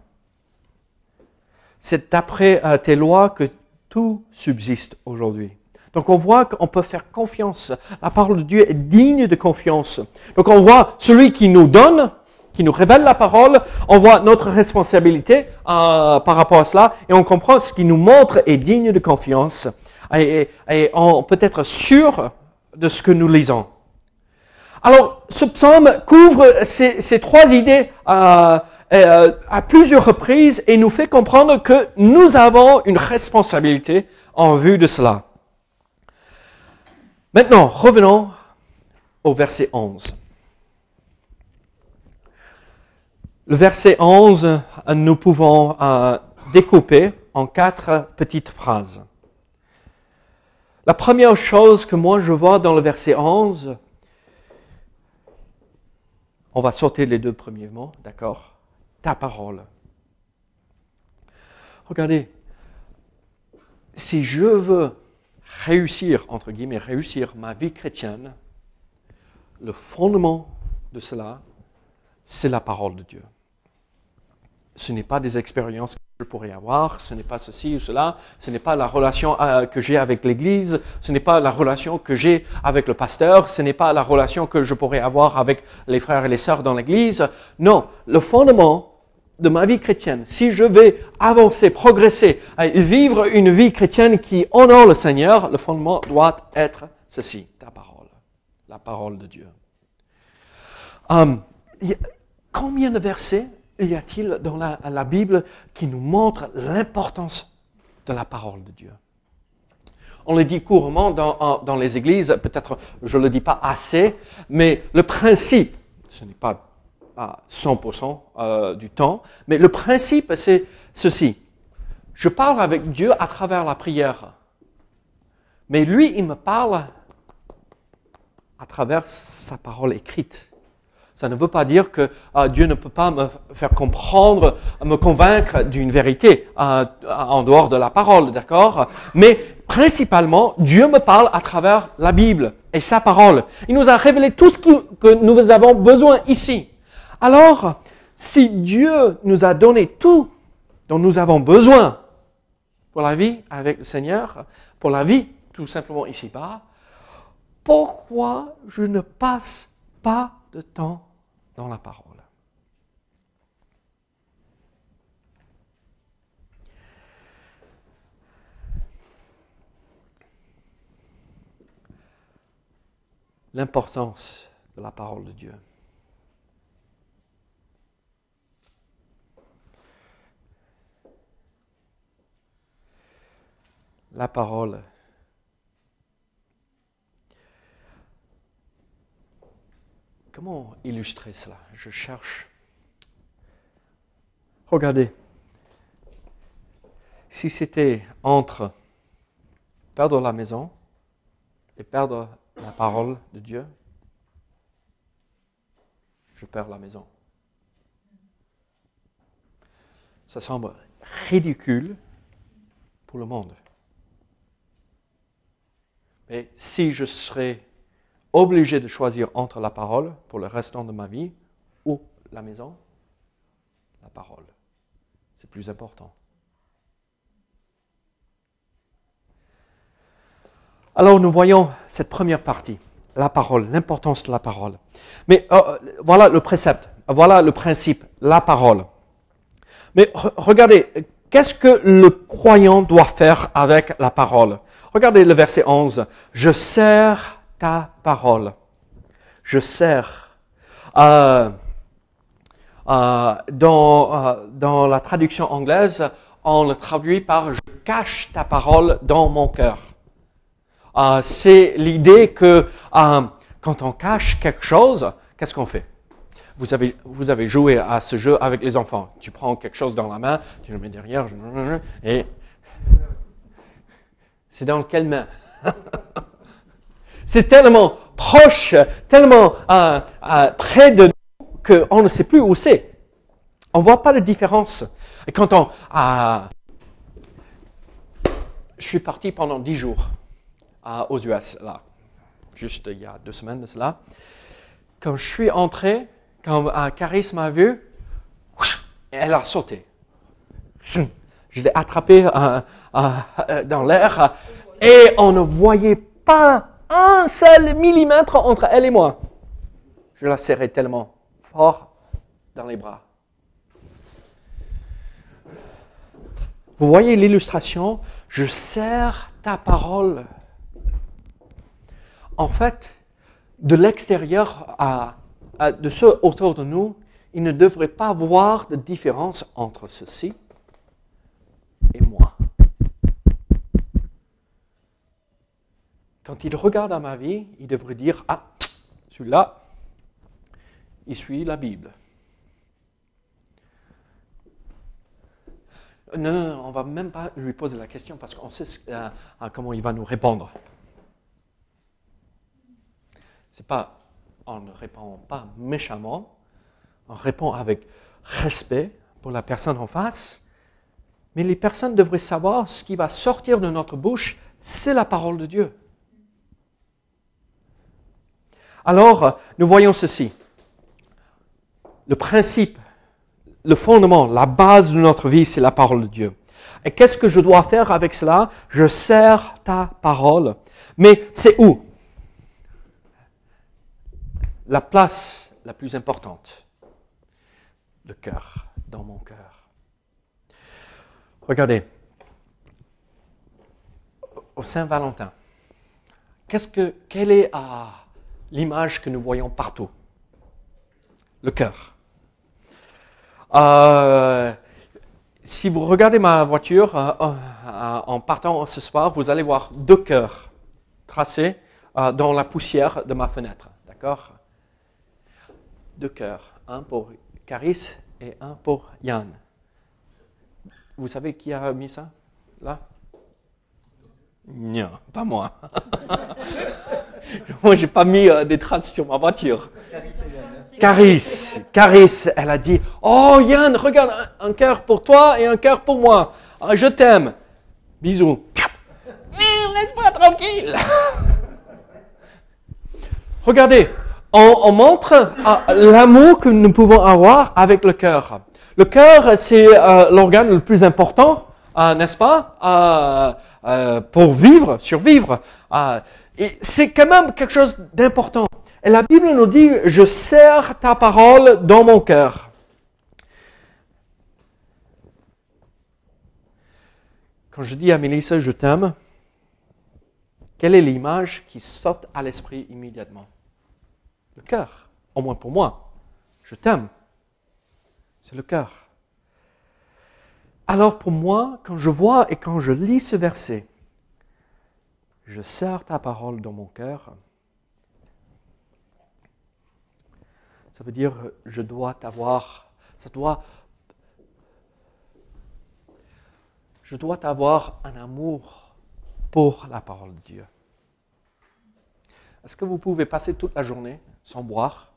C'est 1.79 2.15
après 2.15 2.61
euh, 2.65 2.79
tes 2.79 2.97
lois 2.97 3.31
que 3.31 3.49
tout 3.89 4.25
subsiste 4.33 4.99
aujourd'hui. 5.05 5.53
Donc 5.93 6.09
on 6.09 6.17
voit 6.17 6.45
qu'on 6.45 6.67
peut 6.67 6.83
faire 6.83 7.11
confiance. 7.11 7.73
La 8.03 8.11
parole 8.11 8.39
de 8.39 8.43
Dieu 8.43 8.71
est 8.71 8.75
digne 8.75 9.27
de 9.27 9.35
confiance. 9.37 10.01
Donc 10.37 10.49
on 10.49 10.63
voit 10.63 10.97
celui 10.99 11.33
qui 11.33 11.49
nous 11.49 11.67
donne, 11.67 12.11
qui 12.53 12.65
nous 12.65 12.73
révèle 12.73 13.03
la 13.03 13.15
parole, 13.15 13.61
on 13.89 13.99
voit 13.99 14.21
notre 14.21 14.50
responsabilité 14.50 15.47
euh, 15.69 16.21
par 16.21 16.37
rapport 16.37 16.59
à 16.59 16.65
cela 16.65 16.95
et 17.09 17.12
on 17.12 17.25
comprend 17.25 17.59
ce 17.59 17.73
qui 17.73 17.85
nous 17.85 17.97
montre 17.97 18.43
est 18.47 18.56
digne 18.56 18.93
de 18.93 18.99
confiance 18.99 19.69
et, 20.15 20.49
on 20.95 21.23
peut 21.23 21.39
être 21.41 21.62
sûr 21.62 22.31
de 22.77 22.89
ce 22.89 23.03
que 23.03 23.11
nous 23.11 23.29
lisons. 23.29 23.67
Alors, 24.83 25.23
ce 25.29 25.45
psaume 25.45 25.91
couvre 26.06 26.47
ces, 26.62 27.21
trois 27.21 27.53
idées 27.53 27.91
euh, 28.09 28.59
euh, 28.93 29.33
à 29.50 29.62
plusieurs 29.62 30.05
reprises 30.05 30.62
et 30.67 30.77
nous 30.77 30.91
fait 30.91 31.09
comprendre 31.09 31.62
que 31.62 31.89
nous 31.97 32.37
avons 32.37 32.83
une 32.85 32.97
responsabilité 32.97 34.06
en 34.35 34.55
vue 34.55 34.79
de 34.79 34.87
cela. 34.87 35.25
Maintenant, 37.35 37.67
revenons 37.67 38.31
au 39.25 39.35
verset 39.35 39.69
11. 39.73 40.15
Le 43.49 43.56
verset 43.56 43.97
11, 43.99 44.61
nous 44.95 45.17
pouvons 45.17 45.75
euh, 45.81 46.19
découper 46.53 47.15
en 47.33 47.47
quatre 47.47 48.11
petites 48.15 48.50
phrases. 48.50 49.03
La 50.85 50.93
première 50.93 51.35
chose 51.35 51.87
que 51.87 51.97
moi 51.97 52.21
je 52.21 52.31
vois 52.31 52.59
dans 52.59 52.75
le 52.75 52.83
verset 52.83 53.15
11, 53.15 53.79
on 56.53 56.61
va 56.61 56.73
sauter 56.73 57.06
les 57.06 57.19
deux 57.19 57.33
premiers 57.33 57.69
mots, 57.69 57.91
d'accord? 58.05 58.59
Ta 59.00 59.15
parole. 59.15 59.65
Regardez, 61.87 62.31
si 63.95 64.25
je 64.25 64.45
veux 64.45 64.95
réussir, 65.65 66.27
entre 66.29 66.53
guillemets, 66.53 66.77
réussir 66.77 67.33
ma 67.35 67.55
vie 67.55 67.73
chrétienne, 67.73 68.35
le 69.62 69.73
fondement 69.73 70.55
de 70.93 71.00
cela, 71.00 71.41
c'est 72.27 72.50
la 72.50 72.61
parole 72.61 72.95
de 72.95 73.05
Dieu 73.05 73.23
ce 74.79 74.93
n'est 74.93 75.03
pas 75.03 75.21
des 75.21 75.37
expériences 75.37 75.95
que 75.95 76.25
je 76.25 76.25
pourrais 76.25 76.53
avoir, 76.53 77.01
ce 77.01 77.15
n'est 77.15 77.23
pas 77.23 77.39
ceci 77.39 77.77
ou 77.77 77.81
cela, 77.81 78.17
ce 78.39 78.51
n'est 78.51 78.59
pas 78.59 78.77
la 78.77 78.87
relation 78.87 79.37
euh, 79.41 79.67
que 79.67 79.81
j'ai 79.81 79.97
avec 79.97 80.25
l'Église, 80.25 80.81
ce 81.01 81.13
n'est 81.13 81.21
pas 81.21 81.41
la 81.41 81.51
relation 81.51 81.99
que 81.99 82.15
j'ai 82.15 82.47
avec 82.63 82.87
le 82.87 82.95
pasteur, 82.95 83.49
ce 83.49 83.61
n'est 83.61 83.73
pas 83.73 83.93
la 83.93 84.03
relation 84.03 84.47
que 84.47 84.63
je 84.63 84.75
pourrais 84.75 85.01
avoir 85.01 85.37
avec 85.37 85.65
les 85.87 86.01
frères 86.01 86.25
et 86.25 86.29
les 86.29 86.39
sœurs 86.39 86.63
dans 86.63 86.75
l'Église. 86.75 87.29
Non, 87.59 87.87
le 88.07 88.21
fondement 88.21 88.95
de 89.39 89.49
ma 89.49 89.67
vie 89.67 89.79
chrétienne, 89.79 90.25
si 90.27 90.53
je 90.53 90.65
vais 90.65 91.01
avancer, 91.21 91.71
progresser, 91.71 92.41
vivre 92.75 93.27
une 93.27 93.50
vie 93.50 93.73
chrétienne 93.73 94.19
qui 94.19 94.47
honore 94.52 94.87
le 94.87 94.95
Seigneur, 94.95 95.50
le 95.50 95.59
fondement 95.59 96.00
doit 96.09 96.37
être 96.55 96.88
ceci, 97.09 97.47
ta 97.59 97.71
parole, 97.71 98.09
la 98.69 98.79
parole 98.79 99.19
de 99.19 99.26
Dieu. 99.26 99.47
Um, 101.11 101.43
combien 102.52 102.91
de 102.91 102.99
versets 102.99 103.47
y 103.87 103.94
a-t-il 103.94 104.38
dans 104.42 104.56
la, 104.56 105.04
Bible 105.04 105.44
qui 105.75 105.87
nous 105.87 106.00
montre 106.00 106.50
l'importance 106.54 107.56
de 108.06 108.12
la 108.12 108.25
parole 108.25 108.64
de 108.64 108.73
Dieu? 108.73 108.92
On 110.26 110.37
le 110.37 110.44
dit 110.44 110.62
couramment 110.62 111.11
dans, 111.11 111.76
les 111.76 111.97
églises, 111.97 112.38
peut-être 112.42 112.78
je 113.02 113.16
ne 113.16 113.25
le 113.25 113.30
dis 113.30 113.40
pas 113.40 113.58
assez, 113.62 114.16
mais 114.49 114.82
le 114.92 115.02
principe, 115.02 115.76
ce 116.08 116.25
n'est 116.25 116.35
pas 116.35 116.68
à 117.16 117.40
100% 117.50 118.20
euh, 118.38 118.75
du 118.75 118.90
temps, 118.90 119.23
mais 119.47 119.58
le 119.58 119.68
principe 119.68 120.32
c'est 120.37 120.64
ceci. 120.92 121.38
Je 122.14 122.28
parle 122.28 122.61
avec 122.61 122.90
Dieu 122.90 123.12
à 123.23 123.26
travers 123.26 123.64
la 123.64 123.75
prière, 123.75 124.32
mais 125.68 125.85
lui, 125.85 126.12
il 126.16 126.25
me 126.25 126.35
parle 126.35 126.87
à 128.58 128.66
travers 128.66 129.06
sa 129.06 129.56
parole 129.56 129.92
écrite. 129.92 130.50
Ça 131.19 131.29
ne 131.29 131.35
veut 131.35 131.49
pas 131.49 131.65
dire 131.65 131.91
que 131.91 132.11
euh, 132.37 132.47
Dieu 132.47 132.67
ne 132.67 132.75
peut 132.75 132.89
pas 132.89 133.11
me 133.11 133.27
faire 133.53 133.71
comprendre, 133.71 134.57
me 134.85 134.95
convaincre 134.95 135.65
d'une 135.65 135.91
vérité 135.91 136.47
euh, 136.57 136.85
en 137.11 137.43
dehors 137.43 137.69
de 137.69 137.77
la 137.77 137.91
parole, 137.91 138.31
d'accord? 138.31 138.87
Mais 139.15 139.35
principalement, 139.67 140.55
Dieu 140.59 140.87
me 140.87 141.01
parle 141.01 141.29
à 141.33 141.41
travers 141.41 141.89
la 141.99 142.13
Bible 142.13 142.53
et 142.73 142.81
sa 142.81 143.01
parole. 143.01 143.43
Il 143.69 143.75
nous 143.75 143.89
a 143.89 143.97
révélé 143.97 144.31
tout 144.31 144.49
ce 144.49 144.59
que 144.59 145.15
nous 145.15 145.51
avons 145.51 145.75
besoin 145.75 146.21
ici. 146.29 146.69
Alors, 147.21 147.81
si 148.15 148.49
Dieu 148.51 149.19
nous 149.25 149.45
a 149.45 149.55
donné 149.55 149.89
tout 149.89 150.31
dont 150.89 151.01
nous 151.01 151.19
avons 151.19 151.41
besoin 151.41 151.99
pour 152.93 153.03
la 153.03 153.17
vie 153.17 153.41
avec 153.51 153.79
le 153.79 153.85
Seigneur, 153.85 154.45
pour 154.79 154.91
la 154.91 155.03
vie 155.03 155.27
tout 155.53 155.67
simplement 155.67 156.07
ici-bas, 156.07 156.61
pourquoi 157.65 158.55
je 158.69 158.83
ne 158.83 159.01
passe 159.01 159.69
pas 160.01 160.31
de 160.53 160.61
temps 160.61 161.08
dans 161.59 161.67
la 161.67 161.79
parole. 161.79 162.23
L'importance 173.55 174.49
de 174.77 174.83
la 174.83 174.93
parole 174.93 175.25
de 175.25 175.33
Dieu. 175.33 175.55
La 184.12 184.29
parole 184.29 184.81
Comment 190.38 190.76
illustrer 190.85 191.33
cela? 191.33 191.59
Je 191.75 191.90
cherche. 191.90 192.47
Regardez. 194.68 195.12
Si 197.28 197.50
c'était 197.50 198.07
entre 198.23 198.73
perdre 199.97 200.21
la 200.21 200.33
maison 200.33 200.71
et 201.76 201.83
perdre 201.83 202.28
la 202.54 202.71
parole 202.71 203.18
de 203.33 203.40
Dieu, 203.40 203.66
je 206.37 206.47
perds 206.47 206.68
la 206.68 206.78
maison. 206.78 207.04
Ça 210.28 210.40
semble 210.40 210.73
ridicule 211.30 211.97
pour 213.09 213.18
le 213.18 213.26
monde. 213.26 213.57
Mais 216.28 216.49
si 216.57 216.92
je 216.92 217.07
serais 217.07 217.61
obligé 218.32 218.80
de 218.80 218.88
choisir 218.88 219.28
entre 219.35 219.61
la 219.61 219.70
parole 219.70 220.12
pour 220.28 220.38
le 220.38 220.47
restant 220.47 220.85
de 220.85 220.92
ma 220.92 221.06
vie 221.06 221.32
ou 221.85 222.00
la 222.32 222.42
maison, 222.42 222.76
la 224.02 224.08
parole, 224.08 224.44
c'est 225.38 225.49
plus 225.49 225.70
important. 225.70 226.12
Alors 230.94 231.20
nous 231.20 231.30
voyons 231.30 231.70
cette 231.87 232.08
première 232.08 232.42
partie, 232.42 232.78
la 233.14 233.28
parole, 233.28 233.68
l'importance 233.70 234.25
de 234.25 234.32
la 234.32 234.40
parole. 234.40 234.73
Mais 235.28 235.47
euh, 235.52 235.78
voilà 236.02 236.28
le 236.28 236.40
précepte, 236.40 236.90
voilà 237.06 237.40
le 237.40 237.52
principe, 237.52 238.04
la 238.20 238.40
parole. 238.40 238.85
Mais 239.94 240.11
regardez, 240.37 240.87
qu'est-ce 241.30 241.54
que 241.54 241.80
le 241.85 242.11
croyant 242.11 242.82
doit 242.82 243.04
faire 243.04 243.50
avec 243.54 243.99
la 243.99 244.11
parole? 244.11 244.58
Regardez 244.92 245.25
le 245.25 245.35
verset 245.35 245.62
11. 245.66 246.06
Je 246.32 246.50
sers 246.52 247.38
ta 247.59 247.91
parole. 248.03 248.53
Je 249.43 249.59
sers. 249.59 250.37
Euh, 250.97 251.50
euh, 252.88 253.35
dans, 253.53 254.37
dans 254.53 254.87
la 254.87 255.00
traduction 255.00 255.53
anglaise, 255.53 256.09
on 256.45 256.65
le 256.65 256.75
traduit 256.75 257.21
par 257.21 257.53
je 257.53 257.61
cache 257.85 258.31
ta 258.33 258.45
parole 258.45 258.99
dans 259.03 259.29
mon 259.29 259.49
cœur. 259.49 259.79
c'est 261.23 261.75
l'idée 261.77 262.33
que 262.33 262.67
quand 262.93 263.83
on 263.83 263.93
cache 263.93 264.41
quelque 264.41 264.65
chose, 264.65 265.12
qu'est-ce 265.37 265.55
qu'on 265.55 265.67
fait? 265.67 265.85
Vous 266.57 266.75
avez, 266.75 266.97
vous 267.05 267.31
avez 267.31 267.47
joué 267.47 267.79
à 267.79 268.00
ce 268.00 268.17
jeu 268.17 268.43
avec 268.43 268.62
les 268.62 268.77
enfants. 268.77 269.15
Tu 269.21 269.31
prends 269.31 269.55
quelque 269.55 269.77
chose 269.77 269.95
dans 269.95 270.09
la 270.09 270.19
main, 270.19 270.41
tu 270.62 270.73
le 270.73 270.79
mets 270.79 270.88
derrière, 270.88 271.27
et 272.03 272.27
c'est 274.49 274.65
dans 274.65 274.83
quelle 274.83 275.07
main? 275.07 275.27
C'est 277.28 277.44
tellement 277.49 277.99
proche, 278.16 278.75
tellement 279.06 279.54
euh, 279.70 280.00
euh, 280.28 280.50
près 280.52 280.90
de 280.90 281.04
nous 281.06 281.47
qu'on 281.62 282.02
ne 282.02 282.08
sait 282.08 282.25
plus 282.25 282.40
où 282.40 282.54
c'est. 282.54 282.90
On 283.75 283.78
ne 283.78 283.85
voit 283.85 284.02
pas 284.02 284.12
de 284.12 284.20
différence. 284.20 284.85
Et 285.26 285.32
quand 285.32 285.52
on... 285.52 285.68
Euh, 285.94 286.38
je 288.78 288.85
suis 288.85 288.99
parti 288.99 289.30
pendant 289.30 289.58
dix 289.58 289.76
jours 289.76 290.08
aux 291.11 291.18
US, 291.18 291.58
là, 291.61 291.82
juste 292.54 292.88
il 292.90 292.99
y 292.99 293.04
a 293.04 293.18
deux 293.23 293.32
semaines 293.32 293.61
de 293.61 293.66
cela. 293.66 293.99
Quand 295.00 295.16
je 295.16 295.26
suis 295.26 295.50
entré, 295.50 296.06
quand 296.42 296.70
Caris 296.97 297.30
m'a 297.35 297.50
vu, 297.50 297.82
elle 299.11 299.35
a 299.35 299.44
sauté. 299.44 299.85
Je 300.82 301.62
l'ai 301.62 301.73
euh, 301.75 303.64
dans 303.64 303.85
l'air 303.85 304.35
et 304.80 305.14
on 305.18 305.32
ne 305.32 305.40
voyait 305.40 305.97
pas 305.97 306.68
un 306.90 307.28
seul 307.28 307.75
millimètre 307.75 308.37
entre 308.37 308.66
elle 308.71 308.85
et 308.85 308.90
moi. 308.90 309.21
Je 310.14 310.26
la 310.26 310.37
serrais 310.37 310.68
tellement 310.68 311.14
fort 311.42 311.92
dans 312.54 312.66
les 312.66 312.76
bras. 312.76 313.02
Vous 316.78 316.88
voyez 316.88 317.16
l'illustration? 317.16 318.00
Je 318.28 318.47
serre 318.47 319.30
ta 319.42 319.57
parole. 319.57 320.26
En 322.37 322.49
fait, 322.49 322.88
de 323.59 323.75
l'extérieur 323.75 324.75
à 324.78 325.16
de 325.59 325.88
ceux 325.88 326.21
autour 326.25 326.54
de 326.54 326.62
nous, 326.62 326.97
ils 327.35 327.42
ne 327.42 327.52
devraient 327.52 327.88
pas 327.88 328.12
voir 328.12 328.68
de 328.68 328.76
différence 328.76 329.50
entre 329.57 329.88
ceci 329.88 330.33
et 331.95 332.00
moi. 332.00 332.37
Quand 336.28 336.44
ils 336.44 336.54
regardent 336.54 336.92
à 336.92 337.00
ma 337.00 337.16
vie, 337.16 337.47
ils 337.58 337.66
devraient 337.66 337.94
dire, 337.94 338.23
ah, 338.28 338.42
celui-là, 339.08 339.64
il 341.06 341.16
suit 341.16 341.42
la 341.42 341.56
Bible. 341.56 341.90
Non, 346.18 346.30
non, 346.35 346.49
non, 346.49 346.64
on 346.64 346.68
ne 346.68 346.73
va 346.75 346.85
même 346.85 347.11
pas 347.11 347.30
lui 347.35 347.54
poser 347.54 347.78
la 347.78 347.87
question 347.87 348.18
parce 348.18 348.35
qu'on 348.35 348.50
sait 348.50 348.66
euh, 348.90 349.08
comment 349.54 349.73
il 349.73 349.80
va 349.80 349.94
nous 349.94 350.04
répondre. 350.04 350.52
C'est 353.52 353.66
pas 353.66 353.99
on 354.44 354.61
ne 354.61 354.73
répond 354.73 355.16
pas 355.28 355.47
méchamment, 355.56 356.37
on 357.08 357.14
répond 357.14 357.52
avec 357.52 357.88
respect 358.23 358.92
pour 359.23 359.30
la 359.30 359.40
personne 359.40 359.78
en 359.78 359.87
face, 359.87 360.42
mais 361.35 361.42
les 361.42 361.56
personnes 361.56 361.94
devraient 361.94 362.18
savoir 362.18 362.68
ce 362.68 362.85
qui 362.85 362.97
va 362.97 363.08
sortir 363.08 363.61
de 363.61 363.70
notre 363.70 363.97
bouche, 363.97 364.37
c'est 364.61 364.92
la 364.92 365.06
parole 365.06 365.38
de 365.38 365.47
Dieu. 365.47 365.75
Alors, 368.88 369.38
nous 369.59 369.66
voyons 369.66 369.92
ceci. 369.92 370.33
Le 372.07 372.16
principe, 372.16 372.78
le 373.62 373.75
fondement, 373.75 374.26
la 374.26 374.47
base 374.47 374.95
de 374.95 374.99
notre 374.99 375.28
vie, 375.28 375.45
c'est 375.45 375.61
la 375.61 375.71
parole 375.71 376.00
de 376.00 376.07
Dieu. 376.07 376.35
Et 376.87 376.90
qu'est-ce 376.90 377.18
que 377.18 377.28
je 377.28 377.38
dois 377.40 377.62
faire 377.64 377.92
avec 377.92 378.14
cela? 378.14 378.50
Je 378.71 378.88
sers 378.88 379.57
ta 379.62 379.90
parole. 380.00 380.57
Mais 380.97 381.28
c'est 381.35 381.61
où? 381.61 381.85
La 384.68 384.80
place 384.80 385.54
la 385.66 385.75
plus 385.75 385.95
importante, 385.95 386.66
le 388.07 388.14
cœur, 388.14 388.68
dans 388.88 389.04
mon 389.04 389.18
cœur. 389.18 389.68
Regardez, 391.47 391.83
au 394.57 394.62
Saint-Valentin, 394.62 395.30
qu'est-ce 396.49 396.68
que, 396.68 396.95
quelle 397.07 397.30
est 397.33 397.50
l'image 398.50 399.02
que 399.02 399.11
nous 399.11 399.21
voyons 399.21 399.50
partout 399.50 399.90
Le 401.43 401.50
cœur. 401.50 401.95
Euh, 403.55 404.52
si 405.43 405.69
vous 405.69 405.87
regardez 405.87 406.19
ma 406.19 406.45
voiture 406.45 406.95
euh, 406.97 407.12
euh, 407.21 408.00
en 408.07 408.21
partant 408.21 408.67
ce 408.67 408.81
soir, 408.81 409.12
vous 409.12 409.31
allez 409.31 409.43
voir 409.43 409.71
deux 409.73 409.97
cœurs 409.97 410.50
tracés 411.07 411.57
dans 412.14 412.33
la 412.33 412.45
poussière 412.45 413.05
de 413.05 413.14
ma 413.14 413.26
fenêtre. 413.26 413.71
D'accord? 413.87 414.35
Deux 415.97 416.11
cœurs, 416.11 416.61
un 416.69 416.83
pour 416.83 417.11
Caris 417.45 417.97
et 418.21 418.37
un 418.40 418.52
pour 418.52 418.93
Yann. 419.02 419.33
Vous 420.97 421.09
savez 421.09 421.35
qui 421.35 421.52
a 421.52 421.73
mis 421.73 421.88
ça? 421.88 422.11
Là? 422.61 422.78
Non, 424.47 424.90
pas 425.12 425.25
moi. 425.25 425.52
moi, 427.62 427.76
j'ai 427.76 427.87
pas 427.87 428.04
mis 428.04 428.28
euh, 428.28 428.44
des 428.44 428.58
traces 428.58 428.92
sur 428.92 429.06
ma 429.06 429.16
voiture. 429.16 429.70
Caris, 430.78 431.61
Caris, 431.73 432.25
elle 432.37 432.50
a 432.50 432.58
dit 432.58 432.80
Oh 433.02 433.40
Yann, 433.40 433.76
regarde, 433.76 434.12
un, 434.38 434.52
cœur 434.52 434.82
pour 434.82 435.02
toi 435.02 435.38
et 435.40 435.47
un 435.47 435.56
cœur 435.56 435.80
pour 435.80 435.99
moi. 435.99 436.35
Ah, 436.61 436.76
je 436.76 436.87
t'aime. 436.87 437.32
Bisous. 438.00 438.44
Laisse-moi 439.32 440.11
tranquille. 440.12 440.76
Regardez, 443.44 443.88
on, 444.32 444.73
montre 444.73 445.12
euh, 445.14 445.90
l'amour 445.90 446.38
que 446.38 446.49
nous 446.49 446.73
pouvons 446.73 447.02
avoir 447.02 447.52
avec 447.56 447.85
le 447.85 447.92
cœur. 447.92 448.40
Le 448.76 448.85
cœur, 448.85 449.37
c'est 449.37 449.66
euh, 449.66 450.11
l'organe 450.11 450.49
le 450.49 450.61
plus 450.61 450.85
important, 450.85 451.47
euh, 451.78 451.94
n'est-ce 451.94 452.16
pas, 452.16 453.38
pour 454.12 454.35
vivre, 454.35 454.76
survivre. 454.80 455.40
C'est 456.62 456.92
quand 456.92 457.07
même 457.07 457.35
quelque 457.35 457.52
chose 457.52 457.76
d'important. 457.92 458.47
Et 458.85 458.90
la 458.90 459.02
Bible 459.02 459.35
nous 459.35 459.47
dit, 459.47 459.71
je 459.85 460.04
serre 460.04 460.78
ta 460.78 460.95
parole 460.95 461.66
dans 461.66 461.85
mon 461.85 462.00
cœur. 462.00 462.50
Quand 467.50 467.64
je 467.64 467.75
dis 467.75 467.90
à 467.90 467.99
Mélissa, 467.99 468.38
je 468.38 468.52
t'aime, 468.52 468.95
quelle 470.59 470.76
est 470.76 470.80
l'image 470.80 471.45
qui 471.49 471.59
saute 471.59 472.07
à 472.14 472.23
l'esprit 472.23 472.66
immédiatement? 472.71 473.26
Le 474.37 474.42
cœur, 474.42 474.88
au 475.16 475.23
moins 475.23 475.35
pour 475.35 475.50
moi. 475.50 475.90
Je 476.45 476.54
t'aime. 476.54 476.88
C'est 478.23 478.37
le 478.37 478.42
cœur. 478.42 478.87
Alors 480.68 480.99
pour 480.99 481.11
moi, 481.11 481.59
quand 481.64 481.78
je 481.78 481.90
vois 481.90 482.30
et 482.30 482.37
quand 482.37 482.61
je 482.61 482.73
lis 482.73 483.00
ce 483.00 483.16
verset, 483.16 483.66
Je 485.28 485.42
serre 485.42 485.85
ta 485.85 485.99
parole 485.99 486.40
dans 486.40 486.52
mon 486.52 486.64
cœur. 486.64 487.14
Ça 490.73 490.82
veut 490.82 490.90
dire, 490.90 491.12
je 491.44 491.61
dois 491.61 491.92
t'avoir, 491.92 492.73
je 496.82 496.97
dois 496.97 497.26
avoir 497.26 497.78
un 497.85 497.94
amour 497.97 498.75
pour 499.30 499.66
la 499.66 499.82
parole 499.82 500.14
de 500.14 500.20
Dieu. 500.20 500.47
Est-ce 502.42 502.56
que 502.56 502.64
vous 502.64 502.78
pouvez 502.78 503.04
passer 503.04 503.35
toute 503.35 503.54
la 503.54 503.62
journée 503.62 504.00
sans 504.25 504.42
boire? 504.42 504.94